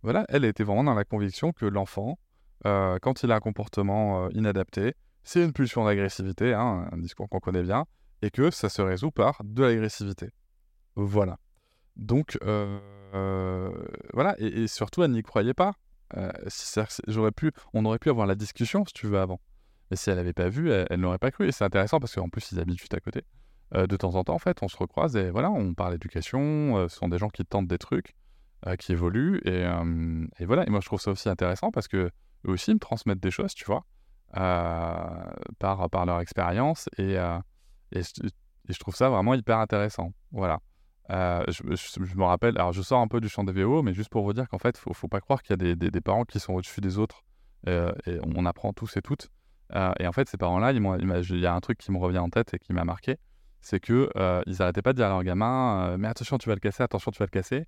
voilà, 0.02 0.26
elle 0.28 0.44
était 0.44 0.64
vraiment 0.64 0.84
dans 0.84 0.94
la 0.94 1.04
conviction 1.04 1.52
que 1.52 1.64
l'enfant, 1.64 2.18
euh, 2.66 2.98
quand 3.00 3.22
il 3.22 3.30
a 3.30 3.36
un 3.36 3.40
comportement 3.40 4.24
euh, 4.24 4.28
inadapté, 4.32 4.94
c'est 5.22 5.44
une 5.44 5.52
pulsion 5.52 5.84
d'agressivité, 5.84 6.54
hein, 6.54 6.88
un 6.90 6.98
discours 6.98 7.28
qu'on 7.28 7.40
connaît 7.40 7.62
bien, 7.62 7.84
et 8.22 8.30
que 8.30 8.50
ça 8.50 8.68
se 8.68 8.82
résout 8.82 9.10
par 9.10 9.40
de 9.44 9.62
l'agressivité. 9.62 10.30
Voilà. 10.96 11.38
Donc, 11.96 12.38
euh, 12.42 13.70
voilà, 14.12 14.34
et, 14.38 14.66
surtout, 14.66 15.02
elle 15.02 15.12
n'y 15.12 15.22
croyait 15.22 15.54
pas. 15.54 15.74
J'aurais 17.06 17.32
pu, 17.32 17.52
on 17.74 17.84
aurait 17.84 17.98
pu 17.98 18.10
avoir 18.10 18.26
la 18.26 18.34
discussion, 18.34 18.84
si 18.86 18.94
tu 18.94 19.06
veux, 19.06 19.20
avant. 19.20 19.40
Mais 19.90 19.96
si 19.96 20.10
elle 20.10 20.16
n'avait 20.16 20.32
pas 20.32 20.48
vu, 20.48 20.70
elle, 20.70 21.00
n'aurait 21.00 21.18
pas 21.18 21.30
cru. 21.30 21.46
Et 21.48 21.52
c'est 21.52 21.64
intéressant 21.64 22.00
parce 22.00 22.14
qu'en 22.14 22.28
plus, 22.28 22.52
ils 22.52 22.60
habitent 22.60 22.78
juste 22.78 22.94
à 22.94 23.00
côté. 23.00 23.22
De 23.74 23.96
temps 23.96 24.14
en 24.14 24.24
temps, 24.24 24.34
en 24.34 24.38
fait, 24.38 24.62
on 24.62 24.68
se 24.68 24.76
recroise 24.78 25.14
et 25.16 25.30
voilà, 25.30 25.50
on 25.50 25.74
parle 25.74 25.94
éducation. 25.94 26.88
ce 26.88 26.96
sont 26.96 27.08
des 27.08 27.18
gens 27.18 27.28
qui 27.28 27.44
tentent 27.44 27.68
des 27.68 27.78
trucs, 27.78 28.14
qui 28.78 28.92
évoluent. 28.92 29.40
Et 29.44 30.44
voilà, 30.46 30.66
et 30.66 30.70
moi, 30.70 30.80
je 30.80 30.86
trouve 30.86 31.00
ça 31.00 31.10
aussi 31.10 31.28
intéressant 31.28 31.70
parce 31.70 31.88
que 31.88 32.10
eux 32.46 32.50
aussi 32.52 32.72
me 32.74 32.78
transmettent 32.78 33.20
des 33.20 33.30
choses, 33.30 33.54
tu 33.54 33.64
vois, 33.64 33.84
euh, 34.36 35.24
par, 35.58 35.88
par 35.90 36.06
leur 36.06 36.20
expérience. 36.20 36.88
Et, 36.98 37.18
euh, 37.18 37.38
et, 37.92 38.02
je- 38.02 38.78
trouve 38.78 38.94
ça 38.94 39.08
vraiment 39.08 39.34
hyper 39.34 39.58
intéressant. 39.58 40.12
Voilà. 40.32 40.60
Euh, 41.10 41.42
je, 41.48 41.62
me 42.16 42.24
rappelle, 42.24 42.58
alors 42.58 42.72
je 42.72 42.82
sors 42.82 43.00
un 43.00 43.08
peu 43.08 43.20
du 43.20 43.28
champ 43.28 43.42
des 43.44 43.52
VO, 43.52 43.82
mais 43.82 43.94
juste 43.94 44.10
pour 44.10 44.24
vous 44.24 44.34
dire 44.34 44.48
qu'en 44.48 44.58
fait, 44.58 44.76
faut, 44.76 44.92
faut 44.92 45.08
pas 45.08 45.20
croire 45.20 45.42
qu'il 45.42 45.52
y 45.52 45.54
a 45.54 45.74
des, 45.74 45.90
des- 45.90 46.00
parents 46.02 46.24
qui 46.24 46.38
sont 46.38 46.52
au-dessus 46.54 46.80
des 46.82 46.98
autres. 46.98 47.22
et 47.66 48.18
on 48.36 48.44
apprend 48.46 48.72
tous 48.74 48.96
et 48.98 49.02
toutes. 49.02 49.28
Et 50.00 50.06
en 50.06 50.12
fait, 50.12 50.28
ces 50.28 50.36
parents-là, 50.36 50.72
il 50.72 51.40
y 51.40 51.46
a 51.46 51.54
un 51.54 51.60
truc 51.60 51.78
qui 51.78 51.92
me 51.92 51.98
revient 51.98 52.18
en 52.18 52.28
tête 52.30 52.52
et 52.54 52.58
qui 52.58 52.72
m'a 52.74 52.84
marqué, 52.84 53.16
c'est 53.62 53.80
que 53.80 54.10
ils 54.46 54.60
arrêtaient 54.62 54.82
pas 54.82 54.92
de 54.92 54.98
dire 54.98 55.06
à 55.06 55.10
leur 55.10 55.24
gamin, 55.24 55.96
mais 55.96 56.08
attention, 56.08 56.36
tu 56.38 56.48
vas 56.50 56.54
le 56.54 56.60
casser, 56.60 56.82
attention, 56.82 57.10
tu 57.10 57.18
vas 57.18 57.26
le 57.26 57.30
casser. 57.30 57.64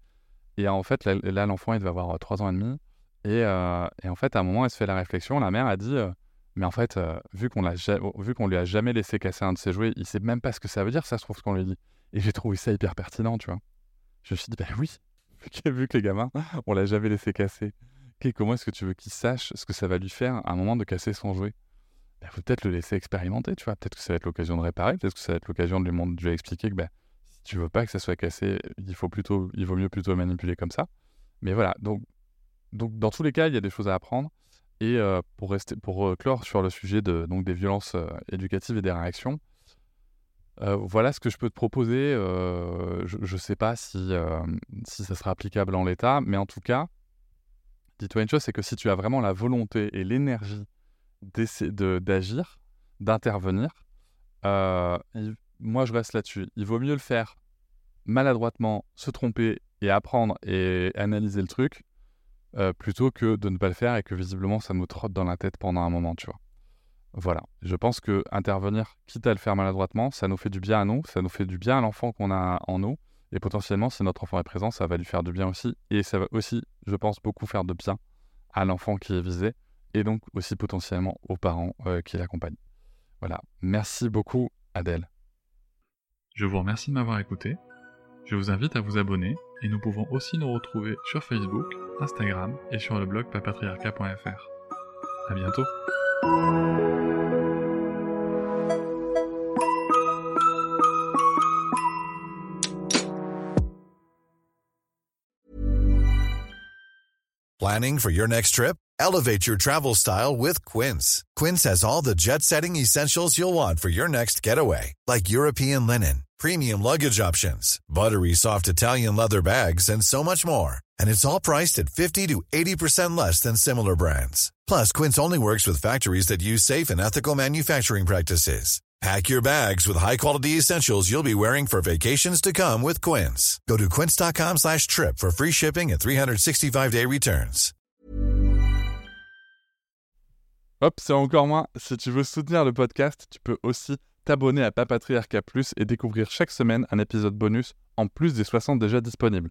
Et 0.58 0.68
en 0.68 0.82
fait, 0.82 1.04
là, 1.06 1.46
l'enfant, 1.46 1.72
il 1.72 1.78
devait 1.78 1.88
avoir 1.90 2.18
3 2.18 2.42
ans 2.42 2.50
et 2.50 2.52
demi. 2.52 2.78
Et, 3.24 3.44
euh, 3.44 3.86
et 4.02 4.08
en 4.08 4.14
fait, 4.14 4.34
à 4.36 4.40
un 4.40 4.42
moment, 4.42 4.64
elle 4.64 4.70
se 4.70 4.76
fait 4.76 4.86
la 4.86 4.96
réflexion. 4.96 5.40
La 5.40 5.50
mère 5.50 5.66
a 5.66 5.76
dit, 5.76 5.94
euh, 5.94 6.10
mais 6.56 6.64
en 6.64 6.70
fait, 6.70 6.96
euh, 6.96 7.18
vu 7.32 7.48
qu'on 7.48 7.62
qu'on 7.62 8.46
lui 8.46 8.56
a 8.56 8.64
jamais 8.64 8.92
laissé 8.92 9.18
casser 9.18 9.44
un 9.44 9.52
de 9.52 9.58
ses 9.58 9.72
jouets, 9.72 9.92
il 9.96 10.06
sait 10.06 10.20
même 10.20 10.40
pas 10.40 10.52
ce 10.52 10.60
que 10.60 10.68
ça 10.68 10.84
veut 10.84 10.90
dire. 10.90 11.06
Ça 11.06 11.18
se 11.18 11.24
trouve 11.24 11.36
ce 11.36 11.42
qu'on 11.42 11.54
lui 11.54 11.64
dit. 11.64 11.76
Et 12.12 12.20
j'ai 12.20 12.32
trouvé 12.32 12.56
ça 12.56 12.72
hyper 12.72 12.94
pertinent, 12.94 13.38
tu 13.38 13.46
vois. 13.46 13.60
Je 14.22 14.34
me 14.34 14.36
suis 14.36 14.50
dit, 14.50 14.56
bah 14.58 14.66
oui, 14.78 14.96
vu 15.66 15.88
que, 15.88 15.96
les 15.96 16.02
gamins, 16.02 16.30
on 16.66 16.74
l'a 16.74 16.86
jamais 16.86 17.08
laissé 17.08 17.32
casser. 17.32 17.72
Ok, 18.22 18.32
comment 18.32 18.54
est-ce 18.54 18.64
que 18.64 18.70
tu 18.70 18.84
veux 18.84 18.94
qu'il 18.94 19.12
sache 19.12 19.52
ce 19.54 19.64
que 19.64 19.72
ça 19.72 19.86
va 19.86 19.98
lui 19.98 20.10
faire 20.10 20.36
à 20.46 20.52
un 20.52 20.56
moment 20.56 20.76
de 20.76 20.84
casser 20.84 21.12
son 21.12 21.34
jouet? 21.34 21.54
Il 22.22 22.28
faut 22.28 22.42
peut-être 22.42 22.64
le 22.64 22.70
laisser 22.70 22.96
expérimenter, 22.96 23.56
tu 23.56 23.64
vois. 23.64 23.76
Peut-être 23.76 23.94
que 23.94 24.02
ça 24.02 24.12
va 24.12 24.16
être 24.16 24.26
l'occasion 24.26 24.56
de 24.56 24.62
réparer, 24.62 24.98
peut-être 24.98 25.14
que 25.14 25.20
ça 25.20 25.32
va 25.32 25.36
être 25.36 25.48
l'occasion 25.48 25.80
de 25.80 25.90
lui, 26.22 26.30
expliquer 26.30 26.68
que 26.68 26.74
bah, 26.74 26.88
si 27.24 27.42
tu 27.44 27.56
veux 27.56 27.70
pas 27.70 27.86
que 27.86 27.90
ça 27.90 27.98
soit 27.98 28.16
cassé, 28.16 28.58
il, 28.76 28.94
faut 28.94 29.08
plutôt, 29.08 29.50
il 29.54 29.64
vaut 29.64 29.76
mieux 29.76 29.88
plutôt 29.88 30.10
le 30.10 30.18
manipuler 30.18 30.54
comme 30.54 30.70
ça. 30.70 30.86
Mais 31.40 31.54
voilà, 31.54 31.74
donc, 31.80 32.02
donc 32.72 32.98
dans 32.98 33.10
tous 33.10 33.22
les 33.22 33.32
cas, 33.32 33.48
il 33.48 33.54
y 33.54 33.56
a 33.56 33.60
des 33.60 33.70
choses 33.70 33.88
à 33.88 33.94
apprendre. 33.94 34.30
Et 34.80 34.96
euh, 34.96 35.20
pour, 35.36 35.50
rester, 35.50 35.76
pour 35.76 36.08
euh, 36.08 36.16
clore 36.16 36.44
sur 36.44 36.62
le 36.62 36.70
sujet 36.70 37.02
de, 37.02 37.26
donc, 37.26 37.44
des 37.44 37.52
violences 37.52 37.94
euh, 37.94 38.06
éducatives 38.32 38.78
et 38.78 38.82
des 38.82 38.92
réactions, 38.92 39.38
voilà 40.62 41.10
ce 41.14 41.20
que 41.20 41.30
je 41.30 41.38
peux 41.38 41.48
te 41.48 41.54
proposer. 41.54 42.12
je 42.12 43.32
ne 43.32 43.36
sais 43.38 43.56
pas 43.56 43.76
si, 43.76 44.12
si 44.86 45.04
ça 45.04 45.14
sera 45.14 45.30
applicable 45.30 45.74
en 45.74 45.84
l'état, 45.84 46.20
mais 46.20 46.36
en 46.36 46.44
tout 46.44 46.60
cas, 46.60 46.88
dis-toi 47.98 48.20
une 48.20 48.28
chose, 48.28 48.42
c'est 48.42 48.52
que 48.52 48.60
si 48.60 48.76
tu 48.76 48.90
as 48.90 48.94
vraiment 48.94 49.22
la 49.22 49.32
volonté 49.32 49.88
et 49.98 50.04
l'énergie 50.04 50.66
d'agir, 51.22 52.60
d'intervenir, 53.00 53.70
moi 54.42 55.86
je 55.86 55.94
reste 55.94 56.12
là-dessus. 56.12 56.46
Il 56.56 56.66
vaut 56.66 56.78
mieux 56.78 56.92
le 56.92 56.98
faire 56.98 57.36
maladroitement, 58.04 58.84
se 58.96 59.10
tromper 59.10 59.62
et 59.80 59.88
apprendre 59.88 60.36
et 60.42 60.92
analyser 60.94 61.40
le 61.40 61.48
truc, 61.48 61.84
euh, 62.56 62.72
plutôt 62.72 63.10
que 63.10 63.36
de 63.36 63.48
ne 63.48 63.58
pas 63.58 63.68
le 63.68 63.74
faire 63.74 63.96
et 63.96 64.02
que 64.02 64.14
visiblement 64.14 64.60
ça 64.60 64.74
nous 64.74 64.86
trotte 64.86 65.12
dans 65.12 65.24
la 65.24 65.36
tête 65.36 65.56
pendant 65.56 65.82
un 65.82 65.90
moment, 65.90 66.14
tu 66.14 66.26
vois. 66.26 66.40
Voilà, 67.12 67.42
je 67.62 67.74
pense 67.74 68.00
que 68.00 68.22
intervenir, 68.30 68.96
quitte 69.06 69.26
à 69.26 69.32
le 69.32 69.38
faire 69.38 69.56
maladroitement, 69.56 70.10
ça 70.10 70.28
nous 70.28 70.36
fait 70.36 70.50
du 70.50 70.60
bien 70.60 70.80
à 70.80 70.84
nous, 70.84 71.02
ça 71.06 71.22
nous 71.22 71.28
fait 71.28 71.46
du 71.46 71.58
bien 71.58 71.78
à 71.78 71.80
l'enfant 71.80 72.12
qu'on 72.12 72.30
a 72.30 72.60
en 72.68 72.78
nous, 72.78 72.98
et 73.32 73.40
potentiellement, 73.40 73.90
si 73.90 74.02
notre 74.04 74.22
enfant 74.22 74.38
est 74.38 74.44
présent, 74.44 74.70
ça 74.70 74.86
va 74.86 74.96
lui 74.96 75.04
faire 75.04 75.24
du 75.24 75.32
bien 75.32 75.48
aussi, 75.48 75.76
et 75.90 76.04
ça 76.04 76.20
va 76.20 76.26
aussi, 76.30 76.62
je 76.86 76.94
pense, 76.94 77.20
beaucoup 77.20 77.46
faire 77.46 77.64
de 77.64 77.74
bien 77.74 77.98
à 78.52 78.64
l'enfant 78.64 78.96
qui 78.96 79.12
est 79.12 79.20
visé, 79.20 79.54
et 79.94 80.04
donc 80.04 80.22
aussi 80.34 80.54
potentiellement 80.54 81.16
aux 81.28 81.36
parents 81.36 81.74
euh, 81.86 82.00
qui 82.00 82.16
l'accompagnent. 82.16 82.56
Voilà, 83.20 83.40
merci 83.60 84.08
beaucoup 84.08 84.50
Adèle. 84.74 85.08
Je 86.34 86.46
vous 86.46 86.58
remercie 86.58 86.90
de 86.90 86.94
m'avoir 86.94 87.18
écouté. 87.18 87.56
Je 88.24 88.36
vous 88.36 88.50
invite 88.50 88.76
à 88.76 88.80
vous 88.80 88.98
abonner 88.98 89.34
et 89.62 89.68
nous 89.68 89.80
pouvons 89.80 90.06
aussi 90.10 90.38
nous 90.38 90.52
retrouver 90.52 90.96
sur 91.10 91.24
Facebook, 91.24 91.66
Instagram 92.00 92.56
et 92.72 92.78
sur 92.78 92.98
le 92.98 93.06
blog 93.06 93.26
papatriarca.fr. 93.30 94.38
À 95.30 95.34
bientôt. 95.34 95.64
Planning 107.58 107.98
for 107.98 108.10
your 108.10 108.26
next 108.26 108.52
trip? 108.52 108.76
Elevate 108.98 109.46
your 109.46 109.56
travel 109.56 109.94
style 109.94 110.34
with 110.34 110.64
Quince. 110.64 111.22
Quince 111.36 111.64
has 111.64 111.84
all 111.84 112.00
the 112.02 112.14
jet-setting 112.14 112.76
essentials 112.76 113.36
you'll 113.36 113.52
want 113.52 113.80
for 113.80 113.90
your 113.90 114.08
next 114.08 114.42
getaway, 114.42 114.94
like 115.06 115.28
European 115.30 115.86
linen, 115.86 116.24
premium 116.38 116.82
luggage 116.82 117.20
options, 117.20 117.78
buttery 117.88 118.32
soft 118.32 118.66
Italian 118.66 119.14
leather 119.14 119.42
bags, 119.42 119.90
and 119.90 120.02
so 120.02 120.24
much 120.24 120.44
more 120.44 120.80
And 121.00 121.08
it's 121.08 121.24
all 121.24 121.40
priced 121.40 121.78
at 121.78 121.88
50 121.88 122.26
to 122.28 122.42
80% 122.52 123.16
less 123.16 123.40
than 123.40 123.56
similar 123.56 123.96
brands. 123.96 124.52
Plus, 124.66 124.92
Quince 124.92 125.18
only 125.18 125.38
works 125.38 125.66
with 125.66 125.80
factories 125.80 126.26
that 126.26 126.42
use 126.42 126.62
safe 126.62 126.90
and 126.90 127.00
ethical 127.00 127.34
manufacturing 127.34 128.06
practices. 128.06 128.80
Pack 129.00 129.30
your 129.30 129.40
bags 129.40 129.88
with 129.88 129.96
high-quality 129.96 130.58
essentials 130.58 131.10
you'll 131.10 131.22
be 131.22 131.34
wearing 131.34 131.66
for 131.66 131.80
vacations 131.80 132.42
to 132.42 132.52
come 132.52 132.82
with 132.82 133.00
Quince. 133.00 133.58
Go 133.66 133.78
to 133.78 133.88
quince.com 133.88 134.58
slash 134.58 134.86
trip 134.86 135.16
for 135.16 135.30
free 135.30 135.52
shipping 135.52 135.90
and 135.90 135.98
365-day 135.98 137.06
returns. 137.06 137.72
Hop, 140.82 141.00
c'est 141.00 141.14
encore 141.14 141.46
moins. 141.46 141.66
Si 141.78 141.96
tu 141.96 142.10
veux 142.10 142.24
soutenir 142.24 142.64
le 142.64 142.72
podcast, 142.74 143.26
tu 143.30 143.38
peux 143.42 143.56
aussi 143.62 143.96
t'abonner 144.26 144.62
à 144.62 144.70
Papatriarca 144.70 145.40
Plus 145.40 145.72
et 145.78 145.86
découvrir 145.86 146.30
chaque 146.30 146.50
semaine 146.50 146.86
un 146.90 146.98
épisode 146.98 147.34
bonus 147.34 147.72
en 147.96 148.06
plus 148.06 148.34
des 148.34 148.44
60 148.44 148.78
déjà 148.78 149.00
disponibles. 149.00 149.50